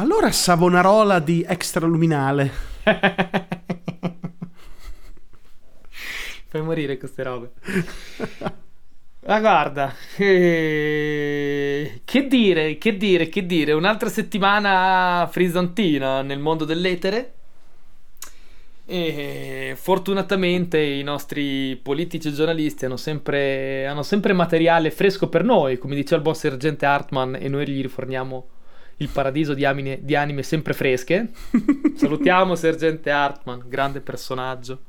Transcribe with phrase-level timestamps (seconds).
[0.00, 2.50] Allora Savonarola di extraluminale.
[6.48, 7.50] Fai morire queste robe.
[9.26, 17.34] Ma guarda, eh, che dire, che dire, che dire, un'altra settimana frizzantina nel mondo dell'etere.
[18.86, 25.76] E fortunatamente i nostri politici e giornalisti hanno sempre, hanno sempre materiale fresco per noi,
[25.76, 28.48] come diceva il buon sergente Hartman, e noi gli riforniamo
[29.00, 31.30] il paradiso di anime, di anime sempre fresche.
[31.96, 34.80] Salutiamo sergente Hartman, grande personaggio.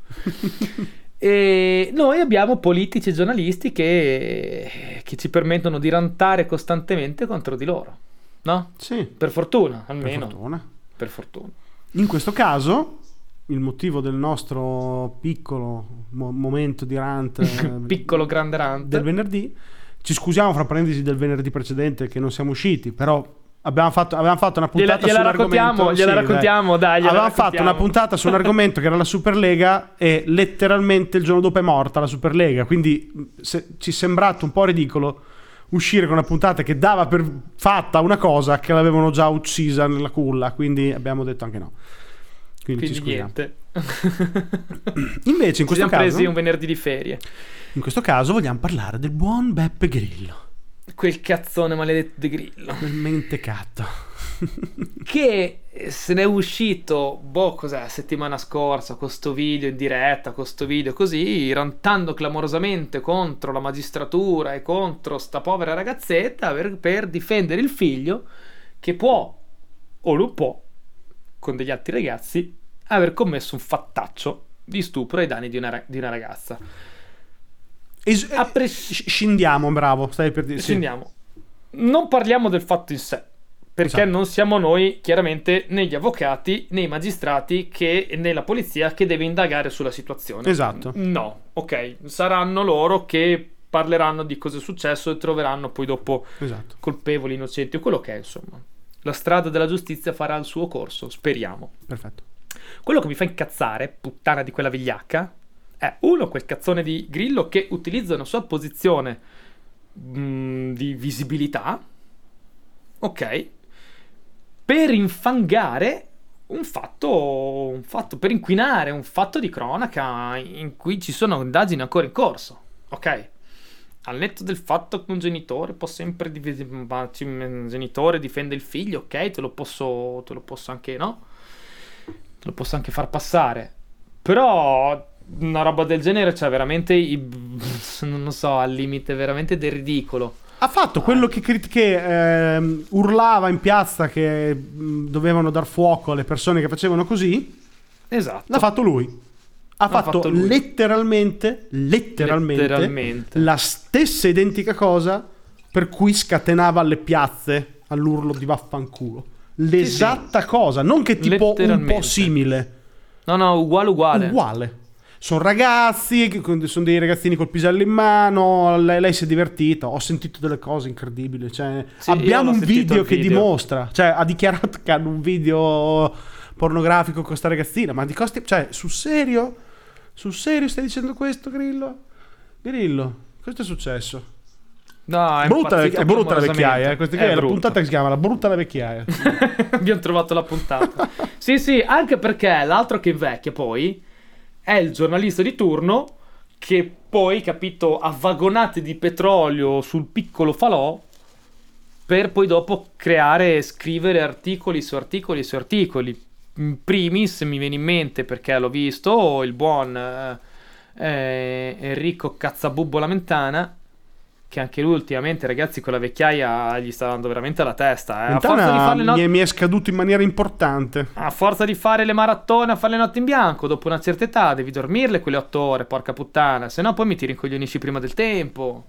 [1.17, 7.63] E noi abbiamo politici e giornalisti che, che, ci permettono di rantare costantemente contro di
[7.63, 7.97] loro.
[8.43, 8.71] No?
[8.77, 9.05] Sì.
[9.05, 10.25] Per fortuna, almeno.
[10.25, 10.69] Per fortuna.
[10.97, 11.49] Per fortuna.
[11.91, 12.99] In questo caso,
[13.45, 17.39] il motivo del nostro piccolo mo- momento di rant...
[17.88, 18.85] piccolo grande rant.
[18.88, 19.55] Del venerdì.
[20.02, 23.23] Ci scusiamo fra parentesi del venerdì precedente che non siamo usciti, però
[23.63, 27.02] Abbiamo fatto, abbiamo fatto, una puntata gliela, gliela raccontiamo, gliela sì, raccontiamo, dai.
[27.02, 31.23] dai avevamo fatto una puntata su un argomento che era la Superlega e letteralmente il
[31.23, 35.25] giorno dopo è morta la Superlega, quindi se, ci è sembrato un po' ridicolo
[35.69, 37.23] uscire con una puntata che dava per
[37.55, 41.73] fatta una cosa che l'avevano già uccisa nella culla, quindi abbiamo detto anche no.
[42.64, 43.55] Quindi, quindi niente.
[45.25, 47.19] Invece in questo ci siamo caso presi un venerdì di ferie.
[47.73, 50.49] In questo caso vogliamo parlare del buon Beppe Grillo.
[50.95, 52.75] Quel cazzone maledetto di Grillo.
[52.75, 54.09] Quel mentecatto.
[55.03, 60.45] che se ne è uscito, boh, cos'è, settimana scorsa, con sto video in diretta, con
[60.45, 67.07] sto video così, rantando clamorosamente contro la magistratura e contro sta povera ragazzetta per, per
[67.07, 68.27] difendere il figlio
[68.79, 69.39] che può,
[70.02, 70.61] o non può,
[71.39, 75.97] con degli altri ragazzi, aver commesso un fattaccio di stupro ai danni di una, di
[75.97, 76.57] una ragazza.
[78.03, 80.59] Es- pres- scendiamo, bravo, stai per dire.
[80.59, 81.11] Scendiamo.
[81.71, 83.23] Non parliamo del fatto in sé,
[83.73, 84.09] perché esatto.
[84.09, 89.05] non siamo noi, chiaramente, né gli avvocati, né i magistrati, che, né la polizia che
[89.05, 90.49] deve indagare sulla situazione.
[90.49, 90.91] Esatto.
[90.95, 96.76] No, ok, saranno loro che parleranno di cosa è successo e troveranno poi dopo esatto.
[96.80, 98.61] colpevoli, innocenti o quello che è, insomma.
[99.03, 101.71] La strada della giustizia farà il suo corso, speriamo.
[101.87, 102.23] Perfetto.
[102.83, 105.33] Quello che mi fa incazzare, puttana di quella vigliacca,
[105.81, 109.19] è uno quel cazzone di Grillo che utilizza una sua posizione
[109.93, 111.83] mh, mm, di visibilità,
[112.99, 113.49] ok,
[114.64, 116.08] per infangare
[116.47, 121.81] un fatto, un fatto, per inquinare un fatto di cronaca in cui ci sono indagini
[121.81, 123.30] ancora in corso, ok?
[124.03, 129.31] Al netto del fatto che un genitore può sempre un genitore difende il figlio, ok,
[129.31, 131.25] te lo posso, te lo posso anche, no?
[132.06, 133.74] Te lo posso anche far passare.
[134.21, 135.09] Però
[135.39, 137.19] una roba del genere, cioè veramente, i,
[138.01, 140.36] non so, al limite veramente del ridicolo.
[140.59, 146.24] Ha fatto quello che, che eh, urlava in piazza che mh, dovevano dar fuoco alle
[146.24, 147.59] persone che facevano così.
[148.07, 148.44] Esatto.
[148.45, 149.19] L'ha fatto lui.
[149.77, 150.47] Ha fatto, fatto lui.
[150.47, 155.27] Letteralmente, letteralmente, letteralmente, la stessa identica cosa
[155.71, 159.25] per cui scatenava alle piazze all'urlo di vaffanculo.
[159.56, 160.50] L'esatta sì, sì.
[160.51, 162.74] cosa, non che tipo un po' simile.
[163.24, 164.27] No, no, uguale, uguale.
[164.27, 164.80] Uguale
[165.24, 170.00] sono ragazzi, sono dei ragazzini col pisello in mano, lei, lei, si è divertita, ho
[170.00, 173.30] sentito delle cose incredibili, cioè, sì, abbiamo un video che video.
[173.30, 176.12] dimostra, cioè ha dichiarato che hanno un video
[176.57, 179.56] pornografico con questa ragazzina, ma di costi, cioè sul serio?
[180.13, 181.98] Sul serio stai dicendo questo Grillo?
[182.59, 184.24] Grillo, cosa è successo?
[185.06, 186.92] No, è brutta, è brutta la vecchiaia.
[186.92, 186.95] Eh.
[186.95, 189.06] Questa è, è la puntata che si chiama La brutta la vecchiaia.
[189.69, 191.07] Abbiamo trovato la puntata.
[191.38, 194.09] sì, sì, anche perché l'altro che invecchia poi
[194.71, 196.15] è il giornalista di turno
[196.57, 200.98] che poi, capito, ha vagonate di petrolio sul piccolo falò
[202.06, 206.18] per poi dopo creare, scrivere articoli su articoli su articoli.
[206.56, 210.39] In primis mi viene in mente perché l'ho visto il buon eh,
[210.98, 213.75] eh Enrico Cazzabubbo Lamentana
[214.51, 218.28] che anche lui ultimamente, ragazzi, con la vecchiaia gli sta dando veramente la testa.
[218.28, 218.34] Eh.
[218.34, 221.07] A forza di fare le not- mi è scaduto in maniera importante.
[221.13, 224.25] A forza di fare le maratone, a fare le notti in bianco, dopo una certa
[224.25, 228.00] età devi dormirle quelle otto ore, porca puttana, se no poi mi ti rincoglionisci prima
[228.00, 228.88] del tempo.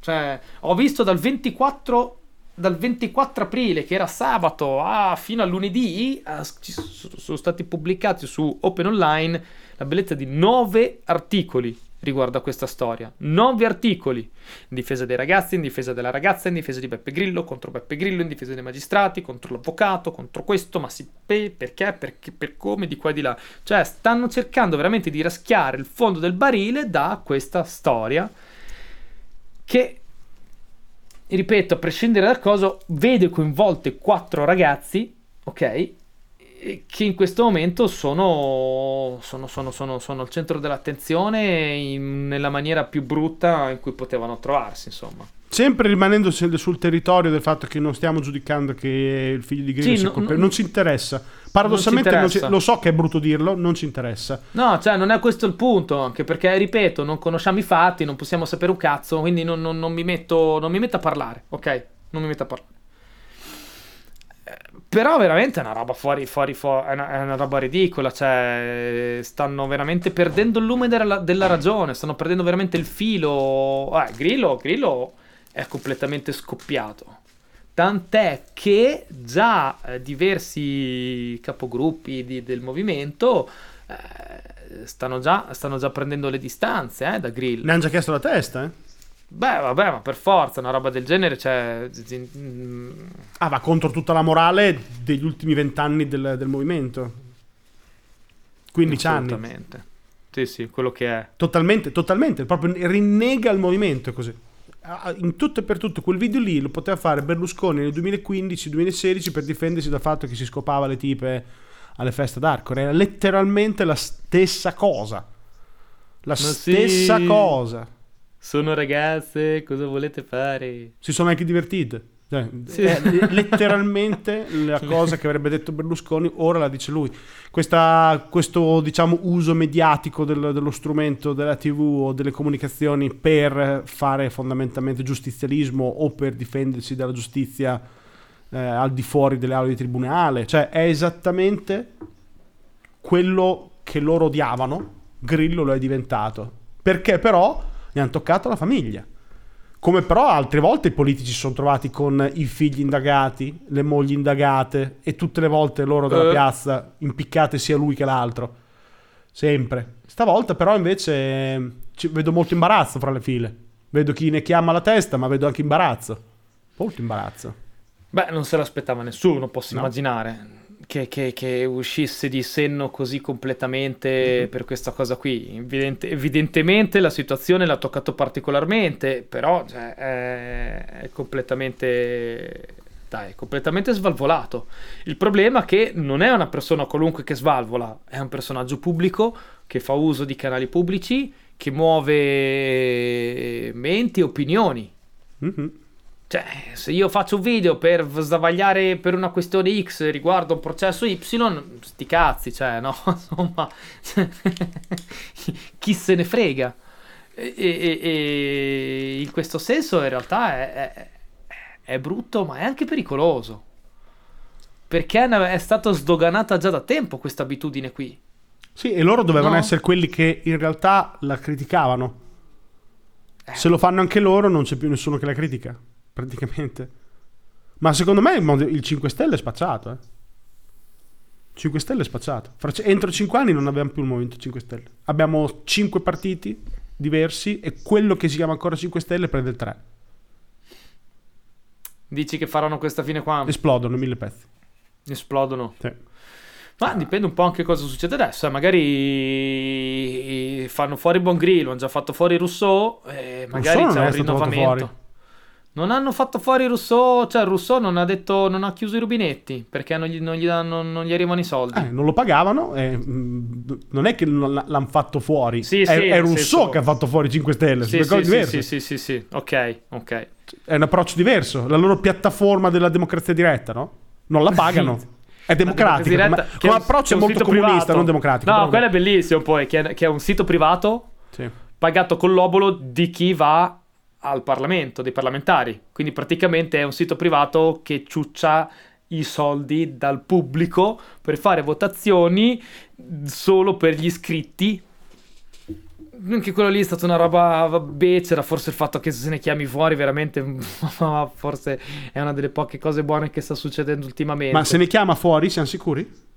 [0.00, 2.16] Cioè, ho visto dal 24
[2.52, 8.54] dal 24 aprile, che era sabato, ah, fino a lunedì, ah, sono stati pubblicati su
[8.60, 9.42] Open Online
[9.78, 13.12] la bellezza di nove articoli riguardo a questa storia.
[13.18, 14.28] Nove articoli in
[14.68, 18.22] difesa dei ragazzi, in difesa della ragazza, in difesa di Beppe Grillo, contro Beppe Grillo,
[18.22, 22.96] in difesa dei magistrati, contro l'avvocato, contro questo, ma sì, perché, perché, per come, di
[22.96, 23.38] qua e di là.
[23.62, 28.30] Cioè, stanno cercando veramente di raschiare il fondo del barile da questa storia
[29.64, 30.00] che,
[31.26, 35.14] ripeto, a prescindere dal coso, vede coinvolte quattro ragazzi,
[35.44, 35.98] ok?
[36.86, 42.84] Che in questo momento sono, sono, sono, sono, sono al centro dell'attenzione in, nella maniera
[42.84, 45.26] più brutta in cui potevano trovarsi, insomma.
[45.48, 49.88] Sempre rimanendo sul territorio del fatto che non stiamo giudicando che il figlio di Grillo
[49.88, 51.24] sì, sia colpevole, non, non ci interessa.
[51.50, 52.48] Paradossalmente, non ci interessa.
[52.48, 54.40] lo so che è brutto dirlo, non ci interessa.
[54.52, 55.98] No, cioè, non è questo il punto.
[55.98, 59.18] Anche perché, ripeto, non conosciamo i fatti, non possiamo sapere un cazzo.
[59.20, 61.86] Quindi non, non, non mi, metto, non mi metto a parlare, ok?
[62.10, 62.79] Non mi metto a parlare.
[64.88, 69.20] Però veramente è una roba fuori, fuori, fuori è, una, è una, roba ridicola, cioè
[69.22, 73.90] stanno veramente perdendo il lume della, della ragione, stanno perdendo veramente il filo.
[74.02, 75.12] Eh, Grillo, Grillo
[75.52, 77.18] è completamente scoppiato.
[77.72, 83.48] Tant'è che già eh, diversi capogruppi di, del movimento
[83.86, 87.64] eh, stanno, già, stanno, già, prendendo le distanze eh, da Grillo.
[87.64, 88.70] Ne hanno già chiesto la testa, eh?
[89.32, 91.88] Beh, vabbè, ma per forza, una roba del genere, cioè...
[93.38, 97.12] Ah, va contro tutta la morale degli ultimi vent'anni del, del movimento.
[98.72, 99.16] 15 anni.
[99.26, 99.84] Assolutamente.
[100.32, 101.28] Sì, sì, quello che è.
[101.36, 104.34] Totalmente, totalmente, proprio rinnega il movimento così.
[105.18, 109.44] In tutto e per tutto quel video lì lo poteva fare Berlusconi nel 2015-2016 per
[109.44, 111.44] difendersi dal fatto che si scopava le tipe
[111.96, 112.82] alle feste d'Arcore.
[112.82, 115.24] Era letteralmente la stessa cosa.
[116.22, 117.26] La ma stessa sì.
[117.26, 117.98] cosa.
[118.42, 120.92] Sono ragazze, cosa volete fare?
[120.98, 122.02] Si sono anche divertite.
[122.26, 122.82] Cioè, sì.
[122.82, 127.10] È letteralmente la cosa che avrebbe detto Berlusconi, ora la dice lui.
[127.50, 134.30] Questa, questo diciamo, uso mediatico del, dello strumento della TV o delle comunicazioni per fare
[134.30, 137.78] fondamentalmente giustizialismo o per difendersi dalla giustizia
[138.48, 141.88] eh, al di fuori delle aule di tribunale, cioè è esattamente
[143.02, 146.50] quello che loro odiavano, Grillo lo è diventato.
[146.82, 149.04] Perché però ne hanno toccato la famiglia.
[149.78, 154.12] Come però altre volte i politici si sono trovati con i figli indagati, le mogli
[154.12, 156.30] indagate e tutte le volte loro dalla uh.
[156.30, 158.56] piazza impiccate sia lui che l'altro.
[159.32, 160.00] Sempre.
[160.06, 161.76] Stavolta però invece
[162.10, 163.56] vedo molto imbarazzo fra le file.
[163.88, 166.22] Vedo chi ne chiama la testa, ma vedo anche imbarazzo.
[166.76, 167.54] Molto imbarazzo.
[168.10, 169.80] Beh, non se l'aspettava nessuno, posso no.
[169.80, 170.59] immaginare
[170.90, 174.48] che, che, che, uscisse di senno così completamente mm-hmm.
[174.48, 175.56] per questa cosa qui.
[175.56, 182.66] Evidente, evidentemente la situazione l'ha toccato particolarmente, però cioè, è, è, completamente...
[183.08, 184.66] Dai, completamente svalvolato.
[185.04, 189.36] Il problema è che non è una persona qualunque che svalvola, è un personaggio pubblico
[189.66, 194.92] che fa uso di canali pubblici, che muove menti e opinioni.
[195.44, 195.66] Mm-hmm.
[196.30, 196.44] Cioè,
[196.74, 201.18] se io faccio un video per sbavagliare per una questione X riguardo un processo Y,
[201.20, 203.68] sti cazzi, cioè, no, insomma,
[205.76, 206.72] chi se ne frega.
[207.34, 211.10] E, e, e, in questo senso in realtà è, è,
[211.82, 213.64] è, brutto, ma è anche pericoloso.
[214.86, 218.16] Perché è stata sdoganata già da tempo questa abitudine qui.
[218.72, 219.58] Sì, e loro dovevano no?
[219.58, 222.20] essere quelli che in realtà la criticavano.
[223.44, 223.54] Eh.
[223.56, 225.76] Se lo fanno anche loro, non c'è più nessuno che la critica
[226.12, 226.90] praticamente.
[227.78, 229.90] Ma secondo me il 5 Stelle è spacciato.
[229.90, 229.96] Eh.
[231.54, 232.52] 5 Stelle è spacciato.
[232.82, 234.84] Entro 5 anni non abbiamo più il Movimento 5 Stelle.
[235.04, 236.62] Abbiamo 5 partiti
[236.96, 239.82] diversi e quello che si chiama ancora 5 Stelle prende il 3.
[242.08, 243.44] Dici che faranno questa fine qua?
[243.46, 244.44] Esplodono mille pezzi.
[245.06, 245.74] Esplodono?
[245.78, 245.90] Sì.
[246.78, 248.46] Ma dipende un po' anche cosa succede adesso.
[248.46, 248.50] Eh.
[248.50, 248.78] Magari
[250.68, 254.98] fanno fuori Bongrillo, hanno già fatto fuori Rousseau e magari Rousseau c'è un rinnovamento.
[255.72, 259.64] Non hanno fatto fuori Rousseau, cioè Rousseau non ha detto, non ha chiuso i rubinetti
[259.68, 261.78] perché non gli, non gli, danno, non gli arrivano i soldi.
[261.78, 266.20] Eh, non lo pagavano, eh, non è che l'hanno fatto fuori, sì, è, sì, è
[266.20, 269.80] Rousseau che ha fatto fuori 5 Stelle, sì, sono sì, sì, sì, sì, sì, ok,
[269.90, 270.28] ok.
[270.64, 273.92] È un approccio diverso, la loro piattaforma della democrazia diretta, no?
[274.26, 274.98] Non la pagano.
[275.50, 277.96] È democratico, diretta, come, come approccio è molto comunista, privato.
[277.96, 278.52] non democratico.
[278.52, 281.10] No, quello è bellissimo poi, che è, che è un sito privato
[281.80, 283.79] pagato con l'obolo di chi va
[284.20, 285.80] al Parlamento, dei parlamentari.
[285.92, 288.70] Quindi praticamente è un sito privato che ciuccia
[289.08, 292.62] i soldi dal pubblico per fare votazioni
[293.24, 294.82] solo per gli iscritti.
[296.28, 299.64] Anche quello lì è stata una roba becera, forse il fatto che se ne chiami
[299.64, 300.44] fuori veramente
[301.34, 301.80] forse
[302.12, 304.52] è una delle poche cose buone che sta succedendo ultimamente.
[304.52, 306.28] Ma se ne chiama fuori, siamo sicuri?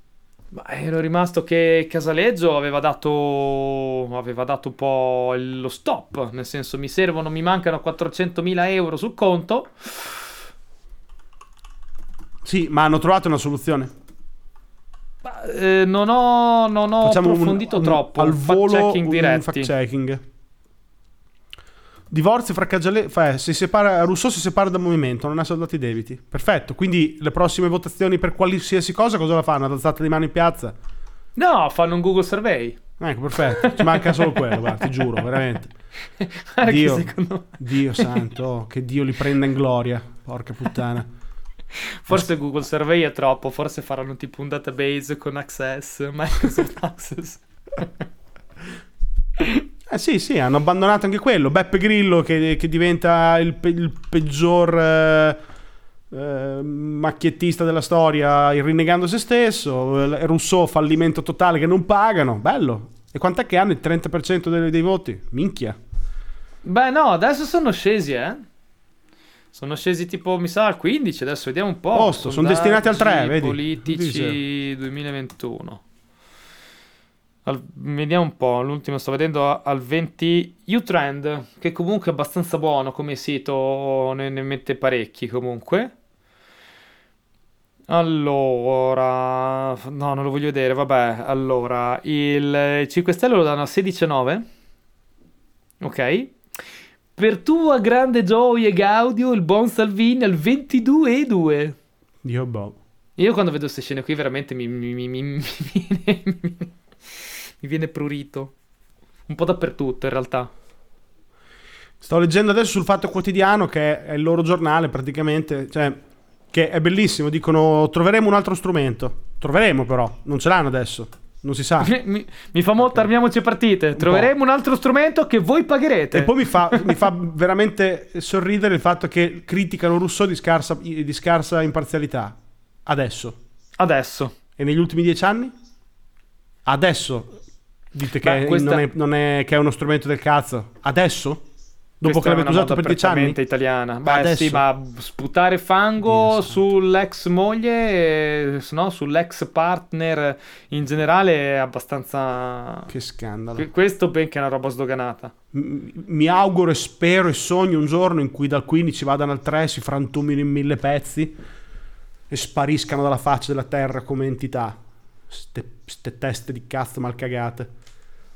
[0.54, 6.78] Ma ero rimasto che Casaleggio aveva dato, aveva dato un po' lo stop, nel senso
[6.78, 9.70] mi servono, mi mancano 400.000 euro sul conto.
[12.44, 14.02] Sì, ma hanno trovato una soluzione.
[15.56, 18.22] Eh, non ho, non ho approfondito un, un, troppo.
[18.22, 19.42] Al volo fact-checking diretti.
[19.42, 20.20] Fact-checking.
[22.14, 23.10] Divorzio fra Caggiale...
[23.40, 26.16] Si separa, Rousseau si separa dal movimento, non ha saldato i debiti.
[26.16, 29.66] Perfetto, quindi le prossime votazioni per qualsiasi cosa cosa la fanno?
[29.66, 30.76] Alzata di mano in piazza?
[31.34, 32.78] No, fanno un Google Survey.
[33.00, 33.74] Ecco, perfetto.
[33.74, 35.70] Ci manca solo quello, guarda, ti giuro, veramente.
[36.70, 37.48] Dio, secondo...
[37.58, 40.00] Dio santo, oh, che Dio li prenda in gloria.
[40.24, 41.04] Porca puttana.
[41.66, 47.40] Forse Google Survey è troppo, forse faranno tipo un database con Access, Microsoft Access.
[49.94, 51.52] Eh sì, sì, hanno abbandonato anche quello.
[51.52, 55.38] Beppe Grillo che, che diventa il, pe- il peggior eh,
[56.10, 60.26] eh, macchiettista della storia, rinnegando se stesso.
[60.26, 62.38] Rousseau, fallimento totale che non pagano.
[62.38, 62.90] Bello.
[63.12, 65.20] E quant'è che hanno il 30% dei, dei voti?
[65.30, 65.78] Minchia.
[66.62, 68.36] Beh no, adesso sono scesi, eh.
[69.52, 71.96] Sono scesi tipo, mi sa, al 15, adesso vediamo un po'.
[71.96, 73.46] Posto, sono destinati al 3, vedi.
[73.46, 75.82] Politici 2021.
[77.44, 82.92] Al, vediamo un po', l'ultimo sto vedendo al 20 Utrend, che comunque è abbastanza buono
[82.94, 85.98] come sito, ne, ne mette parecchi comunque.
[87.88, 94.44] Allora, no, non lo voglio vedere, vabbè, allora, il 5 Stelle lo danno a 16,9,
[95.82, 96.28] ok?
[97.14, 101.74] Per tua grande gioia e gaudio, il buon Salvini al 22,2.
[102.22, 102.74] Dio boh.
[103.16, 105.44] Io quando vedo queste scene qui veramente mi, mi, mi, mi,
[107.64, 108.56] mi viene prurito.
[109.26, 110.50] Un po' dappertutto in realtà.
[111.98, 115.92] Sto leggendo adesso sul Fatto Quotidiano, che è il loro giornale praticamente, cioè,
[116.52, 117.30] che è bellissimo.
[117.30, 119.22] Dicono troveremo un altro strumento.
[119.40, 121.08] Troveremo però, non ce l'hanno adesso.
[121.42, 121.86] Non si sa.
[122.04, 123.04] Mi, mi fa molto okay.
[123.06, 123.88] armiamoci partite.
[123.88, 124.44] Un Troveremo po'.
[124.44, 126.20] un altro strumento che voi pagherete.
[126.20, 130.76] E poi mi fa, mi fa, veramente sorridere il fatto che criticano Rousseau di scarsa,
[130.76, 132.38] di scarsa imparzialità.
[132.84, 133.38] Adesso.
[133.78, 134.36] Adesso.
[134.56, 135.52] E negli ultimi dieci anni?
[136.64, 137.43] Adesso
[137.96, 138.72] Dite che, Beh, questa...
[138.72, 140.72] non è, non è, che è uno strumento del cazzo.
[140.82, 141.42] Adesso?
[142.00, 143.34] Dopo che l'avete usato per dieci anni?
[143.38, 144.00] italiana.
[144.00, 144.44] Beh, Adesso.
[144.44, 150.38] sì, ma sputare fango sull'ex moglie, no, sull'ex partner
[150.70, 152.84] in generale è abbastanza.
[152.88, 153.70] Che scandalo.
[153.70, 155.32] Questo ben che è una roba sdoganata.
[155.52, 159.68] mi auguro e spero e sogno un giorno in cui dal 15 vadano al 3,
[159.70, 161.34] si frantumino in mille pezzi
[162.28, 164.76] e spariscano dalla faccia della terra come entità.
[165.28, 167.82] Ste, ste teste di cazzo mal cagate.